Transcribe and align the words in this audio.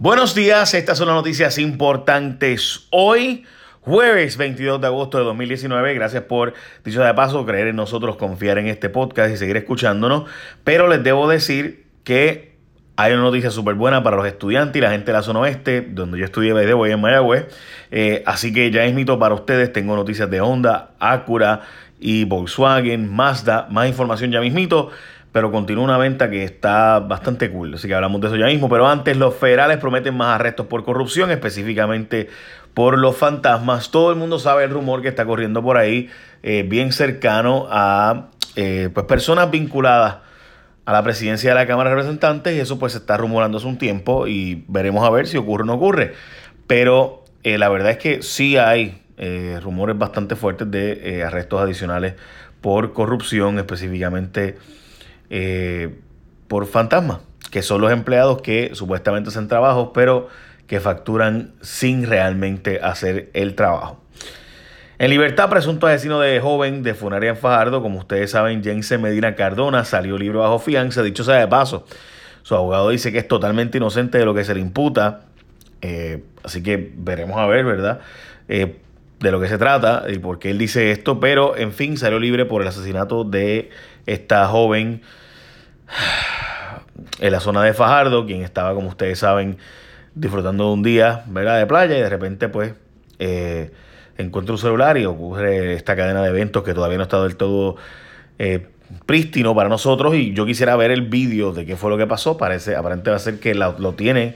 Buenos 0.00 0.36
días, 0.36 0.74
estas 0.74 0.96
son 0.96 1.08
las 1.08 1.16
noticias 1.16 1.58
importantes 1.58 2.86
hoy, 2.90 3.44
jueves 3.80 4.36
22 4.36 4.80
de 4.80 4.86
agosto 4.86 5.18
de 5.18 5.24
2019. 5.24 5.92
Gracias 5.94 6.22
por, 6.22 6.54
dicho 6.84 7.02
de 7.02 7.12
paso, 7.14 7.44
creer 7.44 7.66
en 7.66 7.74
nosotros, 7.74 8.14
confiar 8.14 8.58
en 8.58 8.68
este 8.68 8.90
podcast 8.90 9.34
y 9.34 9.36
seguir 9.36 9.56
escuchándonos. 9.56 10.30
Pero 10.62 10.86
les 10.86 11.02
debo 11.02 11.28
decir 11.28 11.88
que 12.04 12.54
hay 12.94 13.12
una 13.12 13.22
noticia 13.22 13.50
súper 13.50 13.74
buena 13.74 14.04
para 14.04 14.16
los 14.16 14.26
estudiantes 14.28 14.78
y 14.78 14.80
la 14.80 14.92
gente 14.92 15.06
de 15.06 15.14
la 15.14 15.22
zona 15.22 15.40
oeste, 15.40 15.80
donde 15.80 16.16
yo 16.16 16.26
estudié 16.26 16.54
desde 16.54 16.74
hoy 16.74 16.92
en 16.92 17.00
Mayagüez. 17.00 17.48
Eh, 17.90 18.22
así 18.24 18.52
que 18.52 18.70
ya 18.70 18.84
es 18.84 18.94
mito 18.94 19.18
para 19.18 19.34
ustedes. 19.34 19.72
Tengo 19.72 19.96
noticias 19.96 20.30
de 20.30 20.40
Honda, 20.40 20.92
Acura 21.00 21.62
y 21.98 22.22
Volkswagen, 22.22 23.12
Mazda. 23.12 23.66
Más 23.68 23.88
información 23.88 24.30
ya 24.30 24.40
mismito 24.40 24.92
pero 25.32 25.52
continúa 25.52 25.84
una 25.84 25.98
venta 25.98 26.30
que 26.30 26.42
está 26.42 27.00
bastante 27.00 27.50
cool, 27.50 27.74
así 27.74 27.86
que 27.86 27.94
hablamos 27.94 28.20
de 28.20 28.28
eso 28.28 28.36
ya 28.36 28.46
mismo. 28.46 28.68
Pero 28.68 28.88
antes, 28.88 29.16
los 29.16 29.34
federales 29.34 29.76
prometen 29.78 30.16
más 30.16 30.34
arrestos 30.34 30.66
por 30.66 30.84
corrupción, 30.84 31.30
específicamente 31.30 32.28
por 32.72 32.98
los 32.98 33.16
fantasmas. 33.16 33.90
Todo 33.90 34.10
el 34.10 34.16
mundo 34.16 34.38
sabe 34.38 34.64
el 34.64 34.70
rumor 34.70 35.02
que 35.02 35.08
está 35.08 35.26
corriendo 35.26 35.62
por 35.62 35.76
ahí, 35.76 36.08
eh, 36.42 36.64
bien 36.66 36.92
cercano 36.92 37.66
a 37.70 38.28
eh, 38.56 38.88
pues 38.92 39.04
personas 39.06 39.50
vinculadas 39.50 40.18
a 40.86 40.92
la 40.92 41.02
presidencia 41.02 41.50
de 41.50 41.54
la 41.56 41.66
Cámara 41.66 41.90
de 41.90 41.96
Representantes, 41.96 42.56
y 42.56 42.60
eso 42.60 42.78
pues 42.78 42.92
se 42.92 42.98
está 42.98 43.18
rumorando 43.18 43.58
hace 43.58 43.66
un 43.66 43.76
tiempo 43.76 44.26
y 44.26 44.64
veremos 44.68 45.06
a 45.06 45.10
ver 45.10 45.26
si 45.26 45.36
ocurre 45.36 45.64
o 45.64 45.66
no 45.66 45.74
ocurre. 45.74 46.14
Pero 46.66 47.24
eh, 47.42 47.58
la 47.58 47.68
verdad 47.68 47.92
es 47.92 47.98
que 47.98 48.22
sí 48.22 48.56
hay 48.56 49.02
rumores 49.60 49.98
bastante 49.98 50.36
fuertes 50.36 50.70
de 50.70 51.24
arrestos 51.26 51.60
adicionales 51.60 52.14
por 52.60 52.92
corrupción, 52.92 53.58
específicamente 53.58 54.56
eh, 55.30 55.98
por 56.48 56.66
fantasma, 56.66 57.20
que 57.50 57.62
son 57.62 57.80
los 57.80 57.92
empleados 57.92 58.42
que 58.42 58.70
supuestamente 58.74 59.30
hacen 59.30 59.48
trabajos, 59.48 59.90
pero 59.94 60.28
que 60.66 60.80
facturan 60.80 61.52
sin 61.60 62.06
realmente 62.06 62.80
hacer 62.82 63.30
el 63.32 63.54
trabajo. 63.54 64.00
En 64.98 65.10
libertad, 65.10 65.48
presunto 65.48 65.86
asesino 65.86 66.18
de 66.18 66.40
joven 66.40 66.82
de 66.82 66.92
Funaria 66.92 67.30
en 67.30 67.36
Fajardo, 67.36 67.82
como 67.82 68.00
ustedes 68.00 68.32
saben, 68.32 68.62
James 68.64 68.98
Medina 68.98 69.36
Cardona 69.36 69.84
salió 69.84 70.18
libre 70.18 70.38
bajo 70.38 70.58
fianza, 70.58 71.02
dicho 71.02 71.22
sea 71.22 71.36
de 71.36 71.46
paso. 71.46 71.86
Su 72.42 72.56
abogado 72.56 72.90
dice 72.90 73.12
que 73.12 73.18
es 73.18 73.28
totalmente 73.28 73.78
inocente 73.78 74.18
de 74.18 74.24
lo 74.24 74.34
que 74.34 74.44
se 74.44 74.54
le 74.54 74.60
imputa, 74.60 75.20
eh, 75.82 76.24
así 76.42 76.62
que 76.62 76.92
veremos 76.96 77.38
a 77.38 77.46
ver, 77.46 77.64
¿verdad? 77.64 78.00
Eh, 78.48 78.76
de 79.20 79.30
lo 79.30 79.40
que 79.40 79.48
se 79.48 79.58
trata 79.58 80.04
y 80.08 80.18
por 80.18 80.38
qué 80.38 80.50
él 80.50 80.58
dice 80.58 80.90
esto, 80.90 81.20
pero 81.20 81.56
en 81.56 81.72
fin, 81.72 81.96
salió 81.96 82.18
libre 82.18 82.44
por 82.44 82.62
el 82.62 82.68
asesinato 82.68 83.24
de 83.24 83.70
esta 84.06 84.46
joven 84.48 85.02
en 87.20 87.32
la 87.32 87.40
zona 87.40 87.62
de 87.62 87.72
Fajardo, 87.74 88.26
quien 88.26 88.42
estaba, 88.42 88.74
como 88.74 88.88
ustedes 88.88 89.18
saben, 89.18 89.58
disfrutando 90.14 90.66
de 90.66 90.72
un 90.72 90.82
día 90.82 91.24
¿verdad? 91.26 91.58
de 91.58 91.66
playa 91.66 91.96
y 91.96 92.00
de 92.00 92.08
repente 92.08 92.48
pues 92.48 92.74
eh, 93.18 93.72
encuentra 94.16 94.52
un 94.52 94.58
celular 94.58 94.98
y 94.98 95.04
ocurre 95.04 95.74
esta 95.74 95.96
cadena 95.96 96.22
de 96.22 96.28
eventos 96.30 96.62
que 96.62 96.74
todavía 96.74 96.98
no 96.98 97.04
está 97.04 97.22
del 97.22 97.36
todo 97.36 97.76
eh, 98.38 98.66
prístino 99.06 99.54
para 99.54 99.68
nosotros 99.68 100.14
y 100.14 100.32
yo 100.32 100.46
quisiera 100.46 100.74
ver 100.76 100.90
el 100.90 101.02
vídeo 101.02 101.52
de 101.52 101.66
qué 101.66 101.76
fue 101.76 101.90
lo 101.90 101.98
que 101.98 102.06
pasó, 102.06 102.36
parece, 102.36 102.74
aparente 102.74 103.10
va 103.10 103.16
a 103.16 103.20
ser 103.20 103.38
que 103.38 103.54
lo 103.54 103.92
tiene 103.94 104.34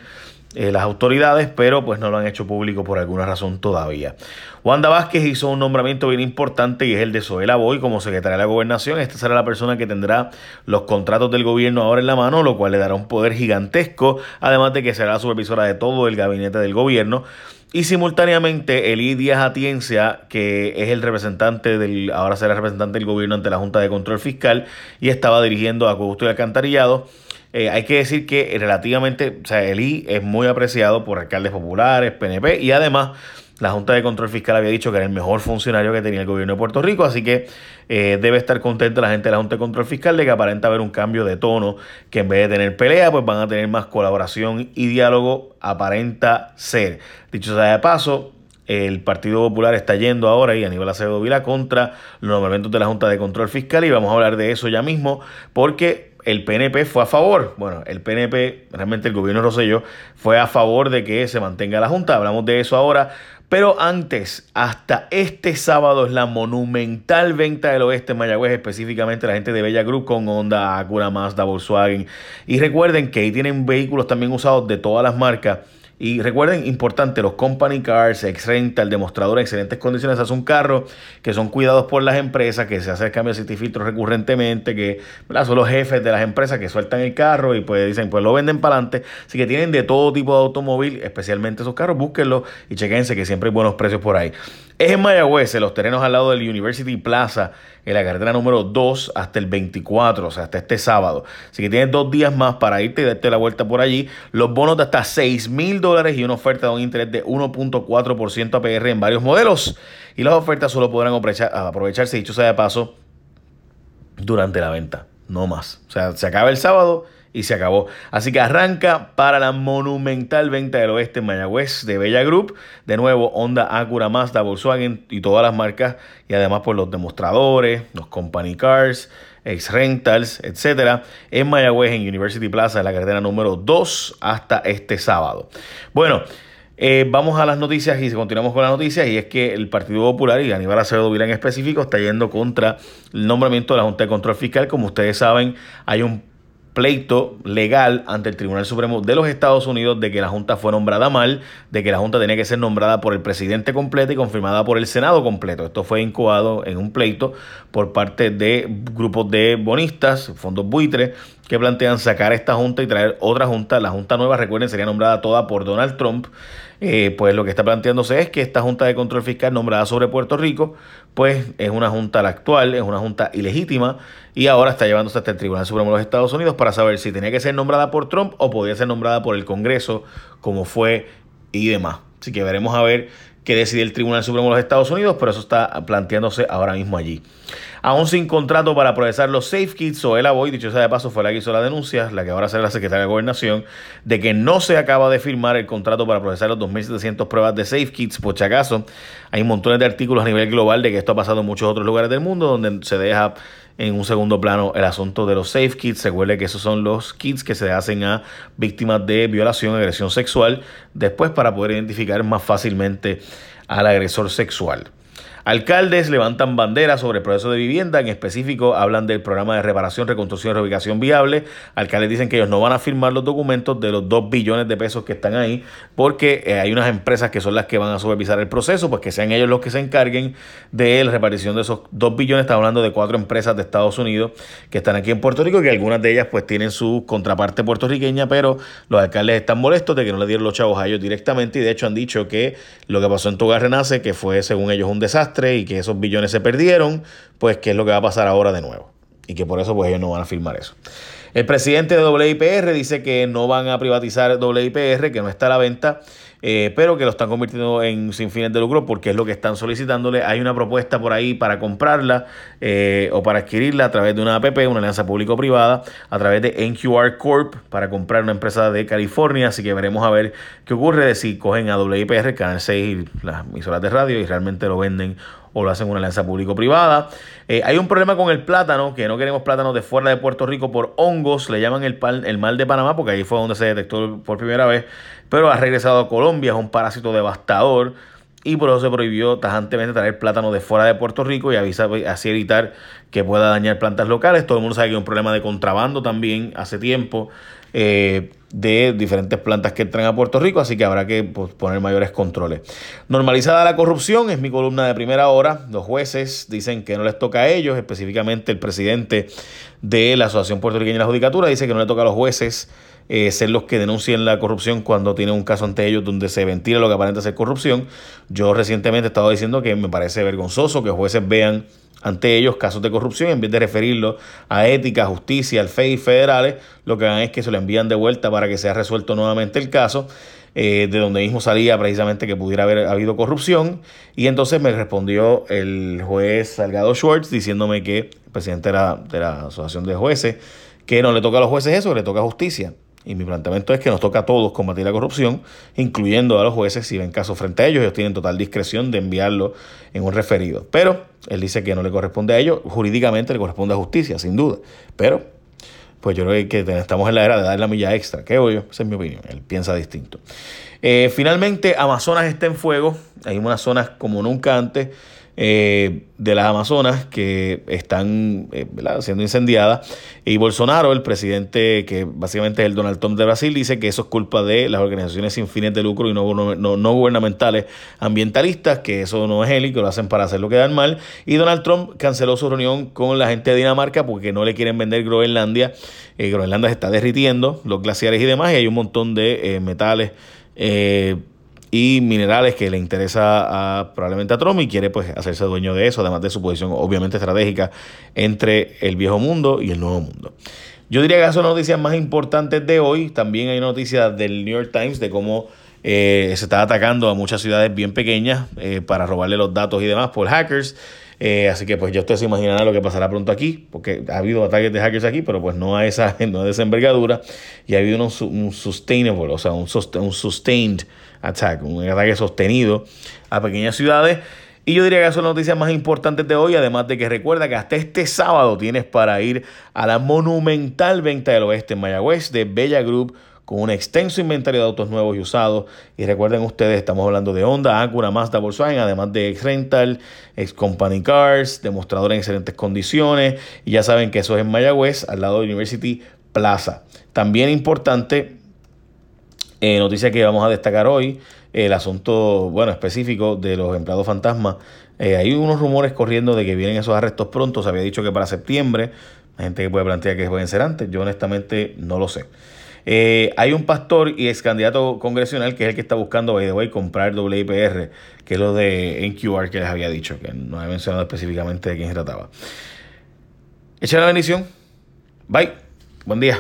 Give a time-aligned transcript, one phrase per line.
[0.55, 4.17] eh, las autoridades, pero pues no lo han hecho público por alguna razón todavía.
[4.64, 8.36] Wanda Vázquez hizo un nombramiento bien importante y es el de Zoela Boy como secretaria
[8.36, 9.00] de la gobernación.
[9.00, 10.31] Esta será la persona que tendrá
[10.67, 14.19] los contratos del gobierno ahora en la mano, lo cual le dará un poder gigantesco,
[14.41, 17.25] además de que será la supervisora de todo el gabinete del gobierno.
[17.75, 23.06] Y simultáneamente Elí Díaz Atiencia, que es el representante del, ahora será el representante del
[23.06, 24.66] gobierno ante la Junta de Control Fiscal
[25.00, 27.09] y estaba dirigiendo a Acueducto y Alcantarillado,
[27.52, 31.52] eh, hay que decir que relativamente, o sea, el I es muy apreciado por alcaldes
[31.52, 33.10] populares, PNP y además
[33.62, 36.26] la Junta de Control Fiscal había dicho que era el mejor funcionario que tenía el
[36.26, 37.46] gobierno de Puerto Rico, así que
[37.88, 40.66] eh, debe estar contenta la gente de la Junta de Control Fiscal de que aparenta
[40.68, 41.76] haber un cambio de tono,
[42.10, 46.54] que en vez de tener pelea, pues van a tener más colaboración y diálogo, aparenta
[46.56, 46.98] ser.
[47.30, 48.32] Dicho sea de paso,
[48.66, 52.78] el Partido Popular está yendo ahora y a nivel Acevedo Vila contra los nombramientos de
[52.78, 55.20] la Junta de Control Fiscal y vamos a hablar de eso ya mismo
[55.52, 57.55] porque el PNP fue a favor.
[57.56, 59.83] Bueno, el PNP, realmente el gobierno Rosselló,
[60.15, 62.16] fue a favor de que se mantenga la Junta.
[62.16, 63.10] Hablamos de eso ahora.
[63.49, 69.34] Pero antes, hasta este sábado es la monumental venta del oeste en Mayagüez, específicamente la
[69.34, 72.06] gente de Bella Group con Honda, Acura, Mazda, Volkswagen.
[72.47, 75.59] Y recuerden que ahí tienen vehículos también usados de todas las marcas
[76.04, 80.84] y recuerden, importante, los company cars, ex rental, demostrador en excelentes condiciones, es un carro
[81.22, 85.00] que son cuidados por las empresas, que se hace el cambio de filtros recurrentemente, que
[85.44, 88.32] son los jefes de las empresas que sueltan el carro y pues dicen, pues lo
[88.32, 89.04] venden para adelante.
[89.28, 93.24] Así que tienen de todo tipo de automóvil, especialmente esos carros, búsquenlos y chequense que
[93.24, 94.32] siempre hay buenos precios por ahí.
[94.82, 97.52] Es en Mayagüez, en los terrenos al lado del University Plaza,
[97.84, 101.24] en la carretera número 2 hasta el 24, o sea, hasta este sábado.
[101.50, 104.08] Así que tienes dos días más para irte y darte la vuelta por allí.
[104.32, 108.54] Los bonos de hasta 6 mil dólares y una oferta de un interés de 1.4%
[108.54, 109.76] APR en varios modelos.
[110.16, 112.97] Y las ofertas solo podrán aprovecharse, dicho sea de paso,
[114.16, 115.82] durante la venta, no más.
[115.88, 117.86] O sea, se acaba el sábado y se acabó.
[118.10, 122.54] Así que arranca para la monumental venta del oeste en Mayagüez de Bella Group.
[122.86, 125.97] De nuevo, Honda, Acura, Mazda, Volkswagen y todas las marcas.
[126.28, 129.10] Y además por los demostradores, los company cars,
[129.44, 134.98] ex rentals, etcétera, en Mayagüez, en University Plaza, en la carretera número 2 hasta este
[134.98, 135.48] sábado.
[135.92, 136.22] Bueno.
[136.84, 140.00] Eh, vamos a las noticias y continuamos con las noticias y es que el Partido
[140.00, 142.78] Popular y Aníbal Acevedo Vila en específico está yendo contra
[143.12, 144.66] el nombramiento de la Junta de Control Fiscal.
[144.66, 145.54] Como ustedes saben,
[145.86, 146.25] hay un
[146.72, 150.72] pleito legal ante el Tribunal Supremo de los Estados Unidos de que la Junta fue
[150.72, 154.17] nombrada mal, de que la Junta tenía que ser nombrada por el presidente completo y
[154.17, 155.67] confirmada por el Senado completo.
[155.67, 157.35] Esto fue incoado en un pleito
[157.70, 161.11] por parte de grupos de bonistas, fondos buitres,
[161.49, 163.81] que plantean sacar esta Junta y traer otra Junta.
[163.81, 166.27] La Junta nueva, recuerden, sería nombrada toda por Donald Trump.
[166.85, 170.09] Eh, pues lo que está planteándose es que esta Junta de Control Fiscal nombrada sobre
[170.09, 170.75] Puerto Rico,
[171.15, 173.99] pues es una Junta la actual, es una Junta ilegítima
[174.35, 177.12] y ahora está llevándose hasta el Tribunal Supremo de los Estados Unidos para saber si
[177.12, 180.03] tenía que ser nombrada por Trump o podía ser nombrada por el Congreso,
[180.41, 181.06] como fue
[181.53, 181.99] y demás.
[182.21, 183.11] Así que veremos a ver
[183.44, 186.97] que decide el Tribunal Supremo de los Estados Unidos, pero eso está planteándose ahora mismo
[186.97, 187.23] allí.
[187.83, 191.25] Aún sin contrato para procesar los Safe Kits, Soela Boy, dicho sea de paso, fue
[191.25, 193.65] la que hizo la denuncia, la que ahora será la secretaria de Gobernación,
[194.05, 197.65] de que no se acaba de firmar el contrato para procesar los 2.700 pruebas de
[197.65, 198.21] Safe Kits.
[198.21, 198.87] Por si acaso,
[199.33, 201.85] hay montones de artículos a nivel global de que esto ha pasado en muchos otros
[201.85, 203.35] lugares del mundo, donde se deja
[203.78, 206.04] en un segundo plano el asunto de los safe kits.
[206.04, 208.22] Recuerde que esos son los kits que se hacen a
[208.56, 210.62] víctimas de violación, agresión sexual,
[210.94, 213.20] después para poder identificar más fácilmente
[213.69, 214.90] al agresor sexual.
[215.44, 220.06] Alcaldes levantan banderas sobre el proceso de vivienda, en específico hablan del programa de reparación,
[220.06, 221.44] reconstrucción y reubicación viable.
[221.75, 224.77] Alcaldes dicen que ellos no van a firmar los documentos de los 2 billones de
[224.77, 225.65] pesos que están ahí,
[225.97, 229.03] porque eh, hay unas empresas que son las que van a supervisar el proceso, pues
[229.03, 230.35] que sean ellos los que se encarguen
[230.71, 232.44] de la repartición de esos 2 billones.
[232.44, 234.31] Estamos hablando de cuatro empresas de Estados Unidos
[234.71, 238.29] que están aquí en Puerto Rico que algunas de ellas pues tienen su contraparte puertorriqueña,
[238.29, 238.59] pero
[238.89, 241.62] los alcaldes están molestos de que no le dieron los chavos a ellos directamente y
[241.62, 242.55] de hecho han dicho que
[242.87, 245.99] lo que pasó en Togar Renace, que fue según ellos un desastre, y que esos
[245.99, 247.02] billones se perdieron,
[247.38, 248.90] pues qué es lo que va a pasar ahora de nuevo.
[249.26, 250.75] Y que por eso pues ellos no van a firmar eso.
[251.34, 255.49] El presidente de WIPR dice que no van a privatizar WIPR, que no está a
[255.50, 256.00] la venta
[256.43, 259.31] eh, pero que lo están convirtiendo en sin fines de lucro porque es lo que
[259.31, 260.25] están solicitándole.
[260.25, 262.27] Hay una propuesta por ahí para comprarla
[262.61, 266.69] eh, o para adquirirla a través de una APP, una alianza público-privada, a través de
[266.69, 269.49] NQR Corp para comprar una empresa de California.
[269.49, 270.33] Así que veremos a ver
[270.65, 274.27] qué ocurre de si cogen a WIPR, Canal 6 y las emisoras de radio y
[274.27, 275.17] realmente lo venden
[275.52, 277.08] o lo hacen una alianza público-privada.
[277.49, 280.46] Eh, hay un problema con el plátano, que no queremos plátanos de fuera de Puerto
[280.46, 283.66] Rico por hongos, le llaman el, el mal de Panamá, porque ahí fue donde se
[283.66, 284.84] detectó por primera vez,
[285.28, 287.94] pero ha regresado a Colombia, es un parásito devastador
[288.44, 291.89] y por eso se prohibió tajantemente traer plátano de fuera de Puerto Rico y avisa,
[292.09, 292.73] así evitar
[293.11, 294.47] que pueda dañar plantas locales.
[294.47, 297.29] Todo el mundo sabe que hay un problema de contrabando también hace tiempo.
[297.75, 301.81] Eh, de diferentes plantas que entran a Puerto Rico, así que habrá que pues, poner
[301.81, 302.61] mayores controles.
[303.09, 305.67] Normalizada la corrupción, es mi columna de primera hora.
[305.71, 309.29] Los jueces dicen que no les toca a ellos, específicamente el presidente
[309.81, 312.69] de la Asociación Puertorriqueña de la Judicatura dice que no le toca a los jueces
[313.08, 316.44] eh, ser los que denuncien la corrupción cuando tienen un caso ante ellos donde se
[316.44, 317.87] ventila lo que aparenta ser corrupción.
[318.28, 321.66] Yo recientemente he estado diciendo que me parece vergonzoso que jueces vean
[322.02, 324.16] ante ellos casos de corrupción, en vez de referirlo
[324.49, 327.94] a ética, justicia, al FEI federales, lo que hagan es que se lo envían de
[327.94, 330.08] vuelta para que sea resuelto nuevamente el caso,
[330.55, 333.81] eh, de donde mismo salía precisamente que pudiera haber habido corrupción.
[334.16, 339.20] Y entonces me respondió el juez Salgado Schwartz diciéndome que el presidente de la, de
[339.20, 340.37] la Asociación de Jueces,
[340.87, 342.75] que no le toca a los jueces eso, que le toca justicia.
[343.04, 345.43] Y mi planteamiento es que nos toca a todos combatir la corrupción,
[345.76, 346.87] incluyendo a los jueces.
[346.87, 349.54] Si ven casos frente a ellos, ellos tienen total discreción de enviarlo
[349.93, 350.66] en un referido.
[350.70, 354.37] Pero él dice que no le corresponde a ellos, jurídicamente le corresponde a justicia, sin
[354.37, 354.58] duda.
[354.96, 355.22] Pero,
[356.00, 358.25] pues yo creo que estamos en la era de dar la milla extra.
[358.25, 358.49] ¿Qué yo?
[358.49, 359.22] Esa es mi opinión.
[359.28, 360.20] Él piensa distinto.
[360.81, 362.96] Eh, finalmente, Amazonas está en fuego.
[363.25, 364.88] Hay unas zonas como nunca antes
[365.44, 368.65] eh, de las Amazonas que están eh,
[369.00, 369.93] siendo incendiadas.
[370.25, 374.03] Y Bolsonaro, el presidente que básicamente es el Donald Trump de Brasil, dice que eso
[374.03, 377.65] es culpa de las organizaciones sin fines de lucro y no, no, gubernamentales
[377.99, 380.77] ambientalistas, que eso no es él y que lo hacen para hacer lo que dan
[380.77, 380.99] mal.
[381.27, 384.79] Y Donald Trump canceló su reunión con la gente de Dinamarca porque no le quieren
[384.79, 385.73] vender Groenlandia.
[386.19, 390.12] Eh, Groenlandia se está derritiendo, los glaciares y demás, y hay un montón de metales
[391.74, 395.86] y minerales que le interesa a, probablemente a Trump y quiere pues hacerse dueño de
[395.86, 397.70] eso, además de su posición obviamente estratégica
[398.14, 400.34] entre el viejo mundo y el nuevo mundo.
[400.90, 403.08] Yo diría que esas son las noticias más importantes de hoy.
[403.08, 405.48] También hay noticias del New York Times de cómo
[405.82, 409.86] eh, se está atacando a muchas ciudades bien pequeñas eh, para robarle los datos y
[409.86, 410.76] demás por hackers.
[411.20, 414.19] Eh, así que pues ya ustedes se imaginarán lo que pasará pronto aquí, porque ha
[414.19, 417.22] habido ataques de hackers aquí, pero pues no a esa, no de esa envergadura.
[417.67, 420.82] Y ha habido un, un sustainable, o sea, un, un sustained
[421.22, 422.84] attack, un ataque sostenido
[423.31, 424.19] a pequeñas ciudades.
[424.64, 427.48] Y yo diría que son las noticias más importantes de hoy, además de que recuerda
[427.48, 432.31] que hasta este sábado tienes para ir a la monumental venta del oeste en Mayagüez
[432.31, 435.64] de Bella Group con un extenso inventario de autos nuevos y usados.
[435.96, 439.98] Y recuerden ustedes, estamos hablando de Honda, Acura, Mazda, Volkswagen, además de X-Rental,
[440.36, 443.41] X-Company Cars, demostrador en excelentes condiciones.
[443.64, 446.02] Y ya saben que eso es en Mayagüez, al lado de University
[446.32, 446.84] Plaza.
[447.12, 448.36] También importante,
[449.62, 451.20] eh, noticia que vamos a destacar hoy,
[451.52, 454.56] el asunto, bueno, específico de los empleados fantasmas.
[454.98, 457.62] Eh, hay unos rumores corriendo de que vienen esos arrestos pronto.
[457.62, 458.90] Se había dicho que para septiembre.
[459.36, 460.90] Hay gente que puede plantear que pueden ser antes.
[460.90, 462.24] Yo honestamente no lo sé.
[462.86, 466.46] Eh, hay un pastor y ex candidato congresional que es el que está buscando, by
[466.46, 467.90] the way, comprar WIPR,
[468.24, 471.76] que es lo de NQR que les había dicho, que no he mencionado específicamente de
[471.76, 472.31] quién se trataba.
[473.81, 474.44] Echa la bendición.
[475.28, 475.52] Bye.
[476.04, 476.38] Buen día.